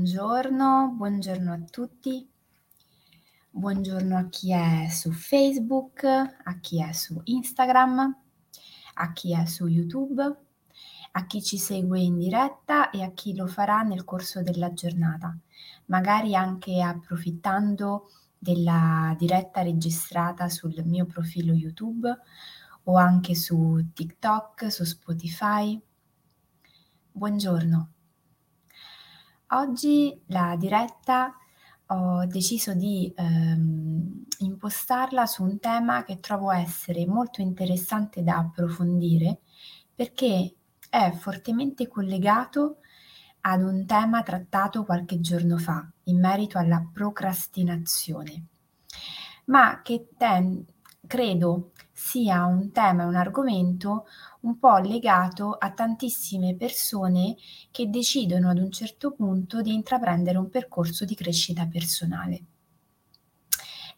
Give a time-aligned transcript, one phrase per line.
[0.00, 2.26] Buongiorno, buongiorno a tutti.
[3.50, 8.16] Buongiorno a chi è su Facebook, a chi è su Instagram,
[8.94, 10.22] a chi è su YouTube,
[11.12, 15.36] a chi ci segue in diretta e a chi lo farà nel corso della giornata,
[15.86, 18.08] magari anche approfittando
[18.38, 22.10] della diretta registrata sul mio profilo YouTube
[22.84, 25.78] o anche su TikTok, su Spotify.
[27.12, 27.90] Buongiorno.
[29.52, 31.36] Oggi la diretta
[31.86, 39.40] ho deciso di ehm, impostarla su un tema che trovo essere molto interessante da approfondire
[39.92, 40.54] perché
[40.88, 42.76] è fortemente collegato
[43.40, 48.44] ad un tema trattato qualche giorno fa in merito alla procrastinazione,
[49.46, 50.64] ma che ten-
[51.08, 54.06] credo sia un tema, un argomento
[54.40, 57.36] un po' legato a tantissime persone
[57.70, 62.42] che decidono ad un certo punto di intraprendere un percorso di crescita personale.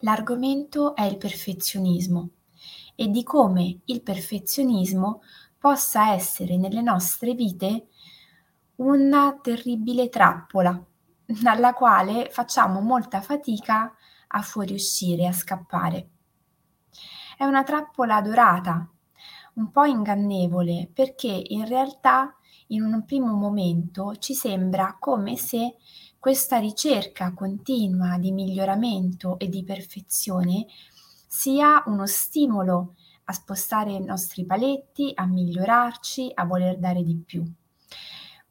[0.01, 2.31] L'argomento è il perfezionismo
[2.97, 5.23] e di come il perfezionismo
[5.57, 7.87] possa essere nelle nostre vite
[8.77, 10.85] una terribile trappola
[11.25, 13.95] dalla quale facciamo molta fatica
[14.27, 16.12] a fuoriuscire, a scappare.
[17.43, 18.89] È una trappola dorata
[19.55, 22.37] un po' ingannevole perché in realtà
[22.69, 25.75] in un primo momento ci sembra come se
[26.21, 30.67] questa ricerca continua di miglioramento e di perfezione
[31.27, 37.43] sia uno stimolo a spostare i nostri paletti, a migliorarci, a voler dare di più.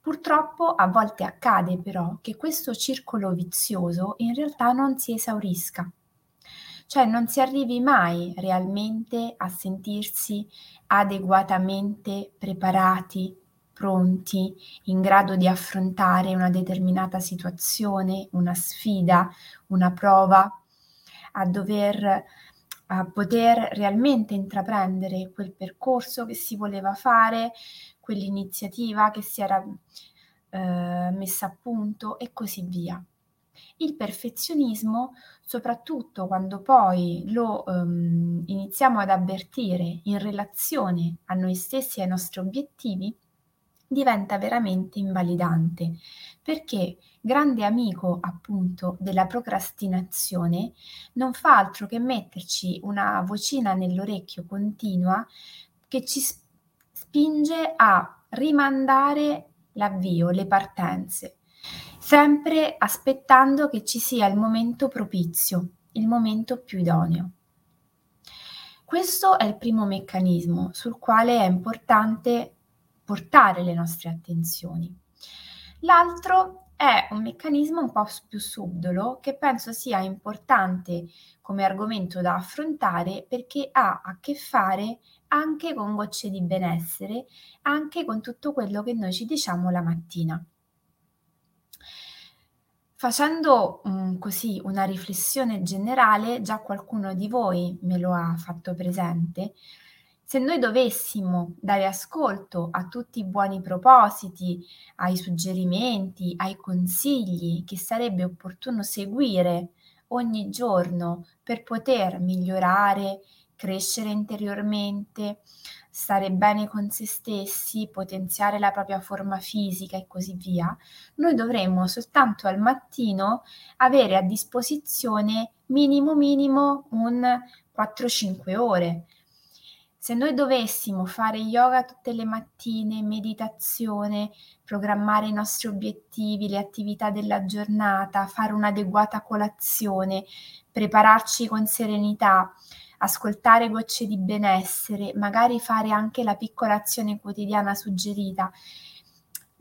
[0.01, 5.89] Purtroppo a volte accade però che questo circolo vizioso in realtà non si esaurisca
[6.91, 10.45] cioè non si arrivi mai realmente a sentirsi
[10.87, 13.33] adeguatamente preparati,
[13.71, 14.53] pronti,
[14.87, 19.29] in grado di affrontare una determinata situazione, una sfida,
[19.67, 20.51] una prova,
[21.31, 22.25] a dover
[22.87, 27.53] a poter realmente intraprendere quel percorso che si voleva fare,
[28.01, 29.63] quell'iniziativa che si era
[30.49, 33.01] eh, messa a punto e così via.
[33.77, 35.13] Il perfezionismo,
[35.43, 42.09] soprattutto quando poi lo um, iniziamo ad avvertire in relazione a noi stessi e ai
[42.09, 43.15] nostri obiettivi,
[43.91, 45.97] diventa veramente invalidante,
[46.41, 50.71] perché grande amico appunto della procrastinazione
[51.13, 55.25] non fa altro che metterci una vocina nell'orecchio continua
[55.89, 56.21] che ci
[56.91, 61.35] spinge a rimandare l'avvio, le partenze
[62.01, 67.29] sempre aspettando che ci sia il momento propizio, il momento più idoneo.
[68.83, 72.55] Questo è il primo meccanismo sul quale è importante
[73.05, 74.93] portare le nostre attenzioni.
[75.81, 81.05] L'altro è un meccanismo un po' più subdolo che penso sia importante
[81.39, 84.97] come argomento da affrontare perché ha a che fare
[85.27, 87.27] anche con gocce di benessere,
[87.61, 90.43] anche con tutto quello che noi ci diciamo la mattina.
[93.01, 99.55] Facendo, mhmm, così una riflessione generale, già qualcuno di voi me lo ha fatto presente,
[100.23, 104.63] se noi dovessimo dare ascolto a tutti i buoni propositi,
[104.97, 109.69] ai suggerimenti, ai consigli che sarebbe opportuno seguire
[110.09, 113.21] ogni giorno per poter migliorare,
[113.61, 115.41] crescere interiormente,
[115.91, 120.75] stare bene con se stessi, potenziare la propria forma fisica e così via,
[121.15, 123.43] noi dovremmo soltanto al mattino
[123.77, 127.21] avere a disposizione minimo minimo un
[127.77, 129.05] 4-5 ore.
[129.95, 134.31] Se noi dovessimo fare yoga tutte le mattine, meditazione,
[134.65, 140.25] programmare i nostri obiettivi, le attività della giornata, fare un'adeguata colazione,
[140.71, 142.51] prepararci con serenità,
[143.03, 148.51] ascoltare gocce di benessere, magari fare anche la piccola azione quotidiana suggerita,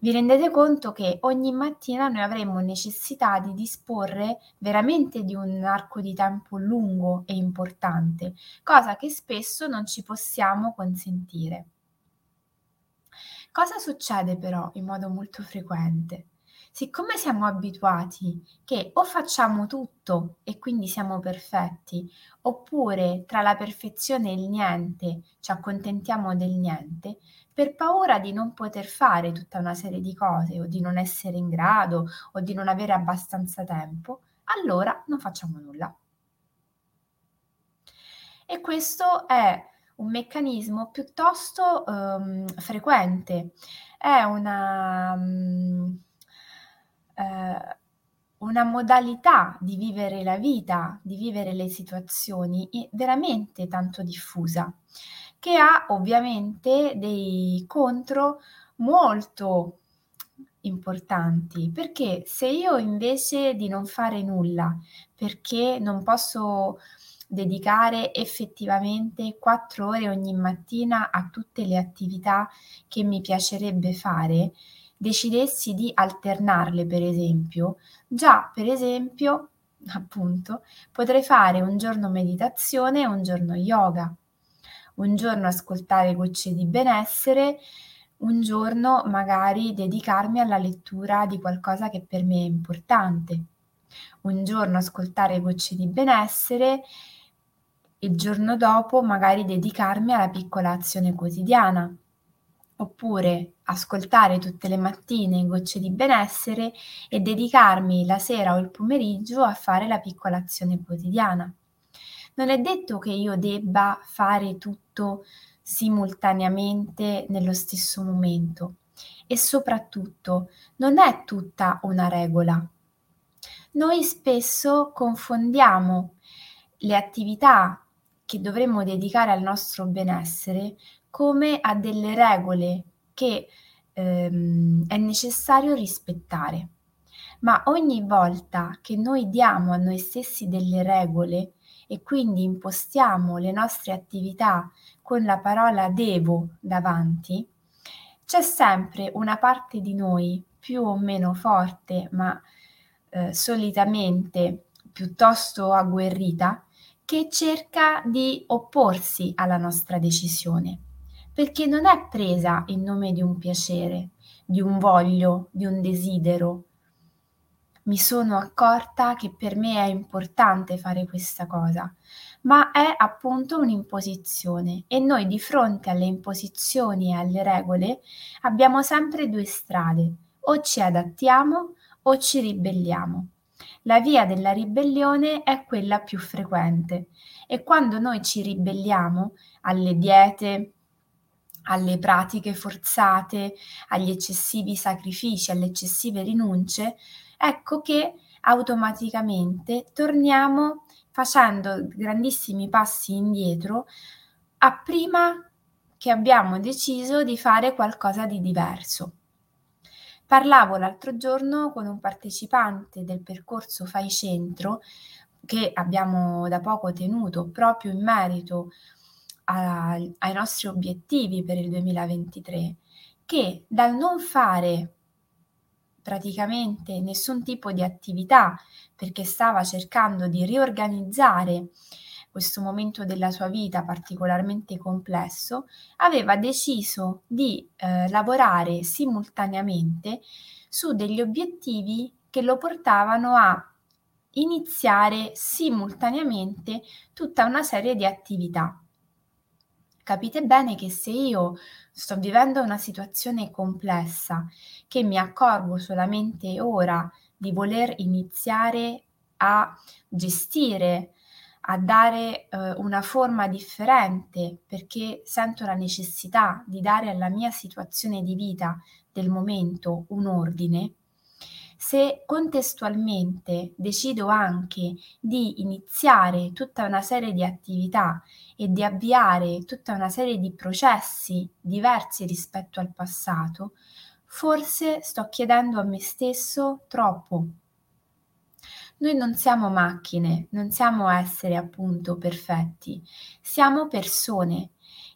[0.02, 6.00] vi rendete conto che ogni mattina noi avremmo necessità di disporre veramente di un arco
[6.00, 11.66] di tempo lungo e importante, cosa che spesso non ci possiamo consentire.
[13.52, 16.30] Cosa succede però in modo molto frequente?
[16.70, 22.11] Siccome siamo abituati che o facciamo tutto e quindi siamo perfetti,
[22.43, 27.19] oppure tra la perfezione e il niente ci accontentiamo del niente,
[27.52, 31.37] per paura di non poter fare tutta una serie di cose o di non essere
[31.37, 35.94] in grado o di non avere abbastanza tempo, allora non facciamo nulla.
[38.46, 39.62] E questo è
[39.96, 43.52] un meccanismo piuttosto um, frequente,
[43.99, 45.12] è una...
[45.12, 46.00] Um,
[47.20, 47.76] eh,
[48.38, 54.72] una modalità di vivere la vita, di vivere le situazioni veramente tanto diffusa,
[55.38, 58.40] che ha ovviamente dei contro
[58.76, 59.81] molto
[60.62, 64.75] importanti, perché se io invece di non fare nulla,
[65.14, 66.78] perché non posso
[67.26, 72.49] dedicare effettivamente quattro ore ogni mattina a tutte le attività
[72.88, 74.52] che mi piacerebbe fare,
[75.00, 79.49] decidessi di alternarle, per esempio, già per esempio,
[79.94, 80.62] appunto,
[80.93, 84.14] potrei fare un giorno meditazione e un giorno yoga,
[84.97, 87.61] un giorno ascoltare gocce di benessere,
[88.19, 93.44] un giorno magari dedicarmi alla lettura di qualcosa che per me è importante,
[94.23, 96.82] un giorno ascoltare gocce di benessere,
[98.00, 101.91] il giorno dopo magari dedicarmi alla piccola azione quotidiana,
[102.81, 106.73] oppure ascoltare tutte le mattine gocce di benessere
[107.09, 111.53] e dedicarmi la sera o il pomeriggio a fare la piccola azione quotidiana.
[112.35, 115.25] Non è detto che io debba fare tutto
[115.62, 118.77] simultaneamente nello stesso momento
[119.27, 122.67] e soprattutto non è tutta una regola.
[123.73, 126.15] Noi spesso confondiamo
[126.79, 127.85] le attività
[128.25, 130.77] che dovremmo dedicare al nostro benessere
[131.10, 133.48] come a delle regole che
[133.92, 136.68] ehm, è necessario rispettare.
[137.40, 141.54] Ma ogni volta che noi diamo a noi stessi delle regole
[141.86, 144.70] e quindi impostiamo le nostre attività
[145.02, 147.46] con la parola devo davanti,
[148.24, 152.40] c'è sempre una parte di noi più o meno forte, ma
[153.08, 156.64] eh, solitamente piuttosto agguerrita,
[157.04, 160.78] che cerca di opporsi alla nostra decisione,
[161.40, 164.10] perché non è presa in nome di un piacere,
[164.44, 166.64] di un voglio, di un desidero,
[167.84, 171.90] mi sono accorta che per me è importante fare questa cosa,
[172.42, 178.00] ma è appunto un'imposizione e noi di fronte alle imposizioni e alle regole
[178.43, 181.72] abbiamo sempre due strade, o ci adattiamo
[182.02, 183.28] o ci ribelliamo.
[183.84, 187.06] La via della ribellione è quella più frequente
[187.46, 189.32] e quando noi ci ribelliamo
[189.62, 190.75] alle diete,
[191.64, 193.54] alle pratiche forzate,
[193.88, 196.96] agli eccessivi sacrifici, alle eccessive rinunce,
[197.36, 203.86] ecco che automaticamente torniamo facendo grandissimi passi indietro
[204.58, 205.44] a prima
[205.96, 209.12] che abbiamo deciso di fare qualcosa di diverso.
[210.26, 214.80] Parlavo l'altro giorno con un partecipante del percorso Fai Centro
[215.44, 218.70] che abbiamo da poco tenuto proprio in merito
[219.50, 222.76] a, ai nostri obiettivi per il 2023,
[223.26, 224.94] che dal non fare
[226.02, 228.56] praticamente nessun tipo di attività
[228.97, 231.69] perché stava cercando di riorganizzare
[232.31, 240.20] questo momento della sua vita particolarmente complesso, aveva deciso di eh, lavorare simultaneamente
[240.69, 243.64] su degli obiettivi che lo portavano a
[244.35, 246.82] iniziare simultaneamente
[247.13, 248.81] tutta una serie di attività.
[250.10, 251.55] Capite bene che se io
[251.93, 254.44] sto vivendo una situazione complessa
[254.88, 259.05] che mi accorgo solamente ora di voler iniziare
[259.36, 259.72] a
[260.08, 261.12] gestire,
[261.60, 268.24] a dare eh, una forma differente perché sento la necessità di dare alla mia situazione
[268.24, 268.81] di vita
[269.12, 270.94] del momento un ordine,
[271.82, 278.22] se contestualmente decido anche di iniziare tutta una serie di attività
[278.55, 283.72] e di avviare tutta una serie di processi diversi rispetto al passato,
[284.27, 287.46] forse sto chiedendo a me stesso troppo.
[288.99, 293.03] Noi non siamo macchine, non siamo esseri appunto perfetti,
[293.41, 294.72] siamo persone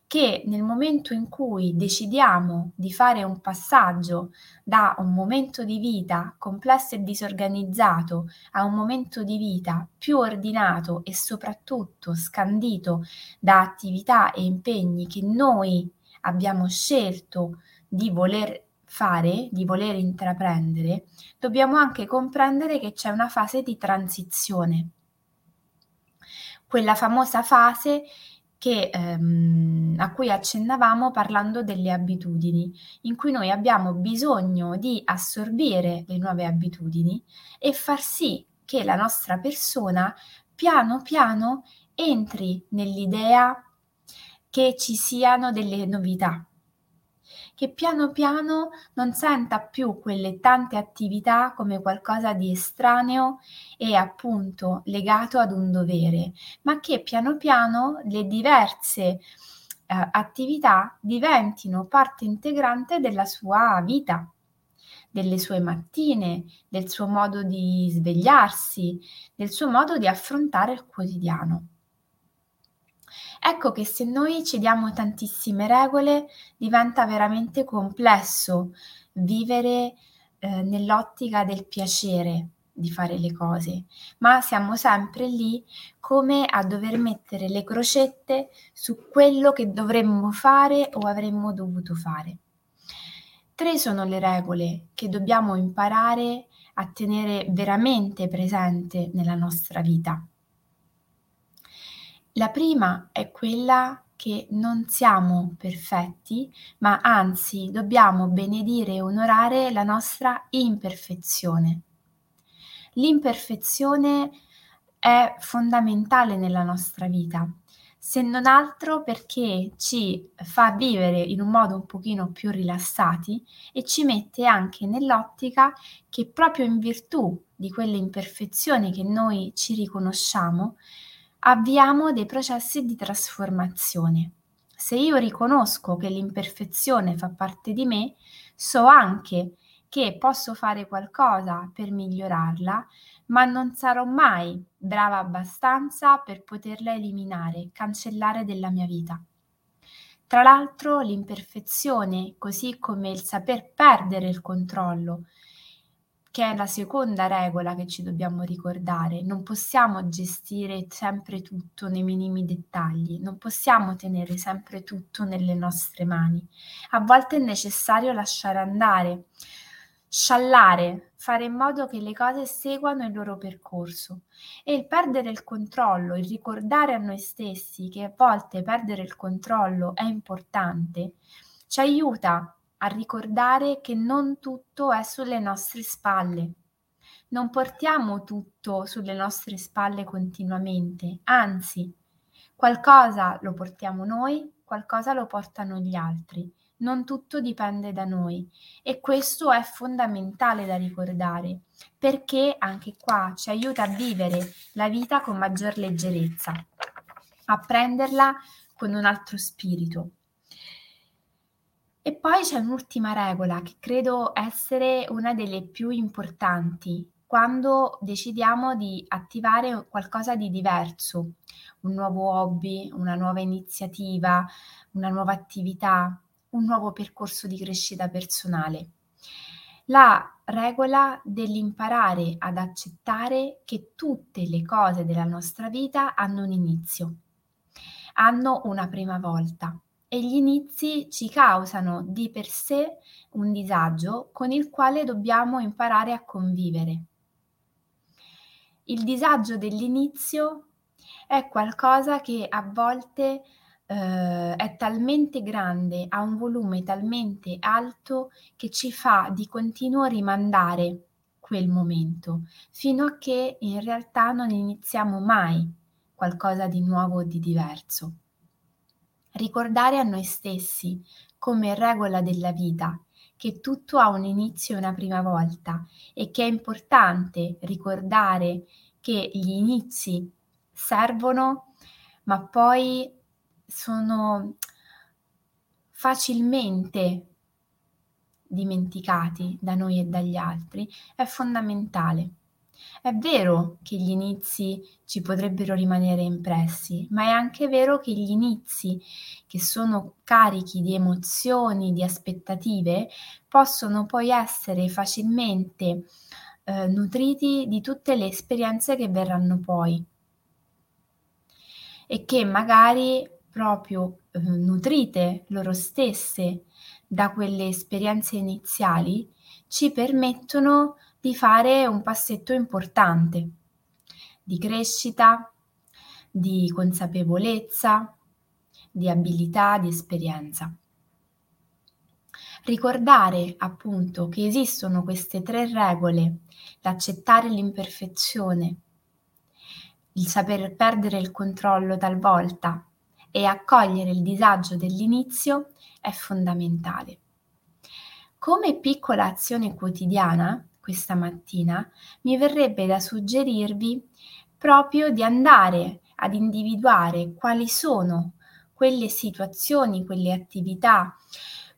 [0.06, 4.32] che nel momento in cui decidiamo di fare un passaggio
[4.62, 11.02] da un momento di vita complesso e disorganizzato a un momento di vita più ordinato
[11.04, 13.04] e soprattutto scandito
[13.40, 21.06] da attività e impegni che noi abbiamo scelto di voler fare, di voler intraprendere,
[21.38, 24.88] dobbiamo anche comprendere che c'è una fase di transizione.
[26.66, 28.04] Quella famosa fase
[28.64, 36.06] che, ehm, a cui accennavamo parlando delle abitudini, in cui noi abbiamo bisogno di assorbire
[36.09, 37.23] le nuove abitudini
[37.59, 40.14] e far sì che la nostra persona
[40.54, 43.54] piano piano entri nell'idea
[44.49, 46.42] che ci siano delle novità,
[47.54, 53.38] che piano piano non senta più quelle tante attività come qualcosa di estraneo
[53.76, 56.32] e appunto legato ad un dovere,
[56.62, 59.20] ma che piano piano le diverse eh,
[59.87, 64.28] attività diventino parte integrante della sua vita,
[65.11, 68.99] delle sue mattine, del suo modo di svegliarsi,
[69.34, 71.66] del suo modo di affrontare il quotidiano.
[73.40, 78.73] Ecco che se noi ci diamo tantissime regole diventa veramente complesso
[79.12, 79.94] vivere
[80.38, 83.85] eh, nell'ottica del piacere di fare le cose,
[84.18, 85.64] ma siamo sempre lì
[86.00, 92.38] come a dover mettere le crocette su quello che dovremmo fare o avremmo dovuto fare.
[93.54, 100.26] Tre sono le regole che dobbiamo imparare a tenere veramente presente nella nostra vita.
[102.36, 109.84] La prima è quella che non siamo perfetti, ma anzi dobbiamo benedire e onorare la
[109.84, 111.82] nostra imperfezione.
[112.94, 114.32] L'imperfezione
[114.98, 117.48] è fondamentale nella nostra vita,
[117.96, 123.84] se non altro perché ci fa vivere in un modo un pochino più rilassati e
[123.84, 125.72] ci mette anche nell'ottica
[126.08, 130.76] che proprio in virtù di quelle imperfezioni che noi ci riconosciamo,
[131.46, 134.32] avviamo dei processi di trasformazione.
[134.74, 138.14] Se io riconosco che l'imperfezione fa parte di me,
[138.54, 139.56] so anche
[139.88, 142.86] che posso fare qualcosa per migliorarla,
[143.26, 149.22] ma non sarò mai brava abbastanza per poterla eliminare, cancellare della mia vita.
[150.26, 155.26] Tra l'altro l'imperfezione, così come il saper perdere il controllo,
[156.34, 159.22] che è la seconda regola che ci dobbiamo ricordare.
[159.22, 166.04] Non possiamo gestire sempre tutto nei minimi dettagli, non possiamo tenere sempre tutto nelle nostre
[166.04, 166.44] mani.
[166.90, 169.26] A volte è necessario lasciare andare,
[170.08, 174.22] sciallare, fare in modo che le cose seguano il loro percorso.
[174.64, 179.14] E il perdere il controllo, il ricordare a noi stessi che a volte perdere il
[179.14, 181.12] controllo è importante,
[181.68, 186.52] ci aiuta a ricordare che non tutto è sulle nostre spalle.
[187.28, 191.90] Non portiamo tutto sulle nostre spalle continuamente, anzi,
[192.54, 196.52] qualcosa lo portiamo noi, qualcosa lo portano gli altri.
[196.76, 198.46] Non tutto dipende da noi
[198.82, 201.60] e questo è fondamentale da ricordare
[201.96, 206.52] perché anche qua ci aiuta a vivere la vita con maggior leggerezza,
[207.46, 208.34] a prenderla
[208.76, 210.10] con un altro spirito.
[212.06, 219.02] E poi c'è un'ultima regola che credo essere una delle più importanti quando decidiamo di
[219.08, 221.30] attivare qualcosa di diverso,
[221.80, 224.46] un nuovo hobby, una nuova iniziativa,
[224.90, 226.20] una nuova attività,
[226.50, 228.90] un nuovo percorso di crescita personale.
[229.87, 237.14] La regola dell'imparare ad accettare che tutte le cose della nostra vita hanno un inizio,
[238.12, 239.75] hanno una prima volta
[240.14, 242.99] e gli inizi ci causano di per sé
[243.30, 247.02] un disagio con il quale dobbiamo imparare a convivere.
[248.85, 250.68] Il disagio dell'inizio
[251.26, 253.42] è qualcosa che a volte
[253.87, 261.06] eh, è talmente grande, ha un volume talmente alto che ci fa di continuo rimandare
[261.40, 265.68] quel momento, fino a che in realtà non iniziamo mai
[266.14, 268.12] qualcosa di nuovo o di diverso
[269.34, 271.02] ricordare a noi stessi,
[271.38, 272.98] come regola della vita,
[273.36, 278.64] che tutto ha un inizio una prima volta e che è importante ricordare
[279.00, 280.30] che gli inizi
[280.72, 281.74] servono,
[282.24, 283.12] ma poi
[283.66, 284.56] sono
[285.90, 287.26] facilmente
[288.46, 292.30] dimenticati da noi e dagli altri, è fondamentale.
[293.02, 298.31] È vero che gli inizi ci potrebbero rimanere impressi, ma è anche vero che gli
[298.31, 299.00] inizi,
[299.47, 303.09] che sono carichi di emozioni, di aspettative,
[303.49, 306.04] possono poi essere facilmente
[306.64, 310.04] eh, nutriti di tutte le esperienze che verranno poi.
[312.07, 316.64] E che magari proprio eh, nutrite loro stesse
[317.07, 319.33] da quelle esperienze iniziali
[319.69, 323.49] ci permettono di fare un passetto importante
[324.43, 325.50] di crescita,
[326.31, 328.14] di consapevolezza,
[328.90, 330.71] di abilità, di esperienza.
[332.64, 336.40] Ricordare appunto che esistono queste tre regole,
[336.83, 338.76] l'accettare l'imperfezione,
[340.12, 342.87] il saper perdere il controllo talvolta,
[343.31, 345.71] e accogliere il disagio dell'inizio
[346.02, 347.19] è fondamentale.
[348.37, 351.90] Come piccola azione quotidiana, questa mattina,
[352.24, 354.06] mi verrebbe da suggerirvi
[354.58, 358.32] proprio di andare ad individuare quali sono
[358.74, 361.16] quelle situazioni, quelle attività,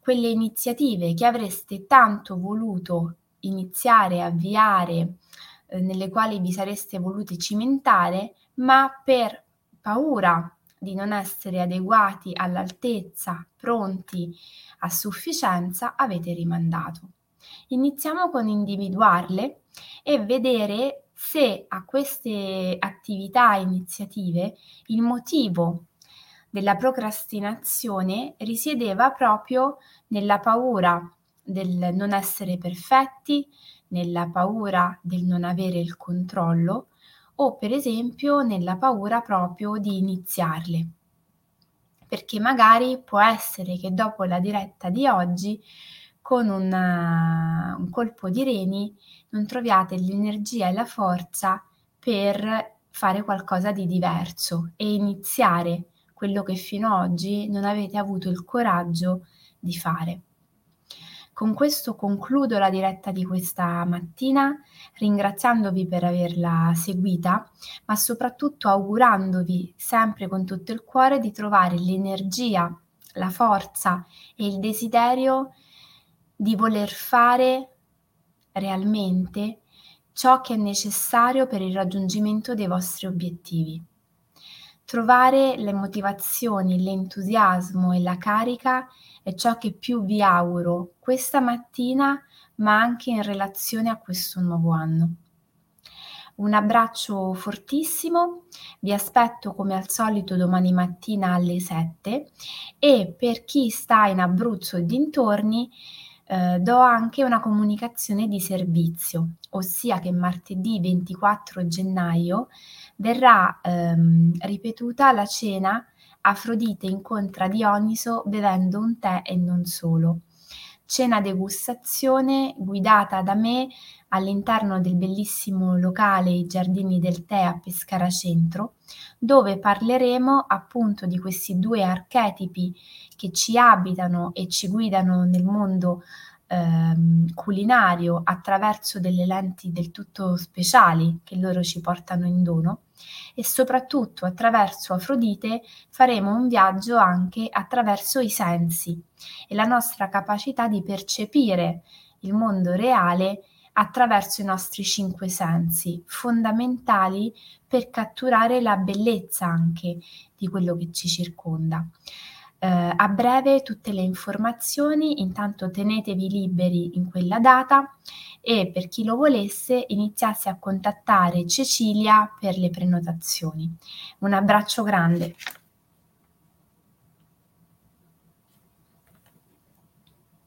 [0.00, 5.18] quelle iniziative che avreste tanto voluto iniziare, avviare,
[5.68, 9.40] eh, nelle quali vi sareste voluti cimentare, ma per
[9.80, 14.36] paura di non essere adeguati all'altezza, pronti
[14.80, 17.10] a sufficienza, avete rimandato.
[17.68, 19.62] Iniziamo con individuarle
[20.04, 24.56] e vedere se a queste attività, iniziative,
[24.86, 25.86] il motivo
[26.48, 33.48] della procrastinazione risiedeva proprio nella paura del non essere perfetti,
[33.88, 36.88] nella paura del non avere il controllo
[37.36, 40.86] o per esempio nella paura proprio di iniziarle.
[42.06, 45.60] Perché magari può essere che dopo la diretta di oggi
[46.26, 48.92] con una, un colpo di reni
[49.28, 51.62] non troviate l'energia e la forza
[52.00, 58.28] per fare qualcosa di diverso e iniziare quello che fino ad oggi non avete avuto
[58.28, 60.22] il coraggio di fare.
[61.32, 64.52] Con questo concludo la diretta di questa mattina,
[64.94, 67.48] ringraziandovi per averla seguita,
[67.84, 72.76] ma soprattutto augurandovi sempre con tutto il cuore di trovare l'energia,
[73.12, 74.04] la forza
[74.34, 75.52] e il desiderio
[76.36, 77.76] di voler fare
[78.52, 79.62] realmente
[80.12, 83.82] ciò che è necessario per il raggiungimento dei vostri obiettivi.
[84.84, 88.86] Trovare le motivazioni, l'entusiasmo e la carica
[89.22, 92.22] è ciò che più vi auguro questa mattina,
[92.56, 95.16] ma anche in relazione a questo nuovo anno.
[96.36, 98.44] Un abbraccio fortissimo,
[98.80, 102.30] vi aspetto come al solito domani mattina alle 7
[102.78, 105.70] e per chi sta in Abruzzo e dintorni
[106.26, 112.48] eh, do anche una comunicazione di servizio, ossia che martedì 24 gennaio
[112.96, 115.84] verrà ehm, ripetuta la cena
[116.28, 120.20] Afrodite incontra Dioniso bevendo un tè e non solo.
[120.86, 123.66] Cena degustazione guidata da me
[124.10, 128.74] all'interno del bellissimo locale I Giardini del Tè a Pescara Centro,
[129.18, 132.72] dove parleremo appunto di questi due archetipi
[133.16, 136.04] che ci abitano e ci guidano nel mondo
[136.46, 142.80] ehm, culinario attraverso delle lenti del tutto speciali che loro ci portano in dono
[143.34, 149.00] e soprattutto attraverso Afrodite faremo un viaggio anche attraverso i sensi
[149.48, 151.82] e la nostra capacità di percepire
[152.20, 153.42] il mondo reale
[153.78, 157.32] attraverso i nostri cinque sensi, fondamentali
[157.66, 159.98] per catturare la bellezza anche
[160.36, 161.86] di quello che ci circonda.
[162.58, 167.96] Eh, a breve tutte le informazioni, intanto tenetevi liberi in quella data
[168.40, 173.70] e per chi lo volesse iniziasse a contattare Cecilia per le prenotazioni.
[174.20, 175.34] Un abbraccio grande.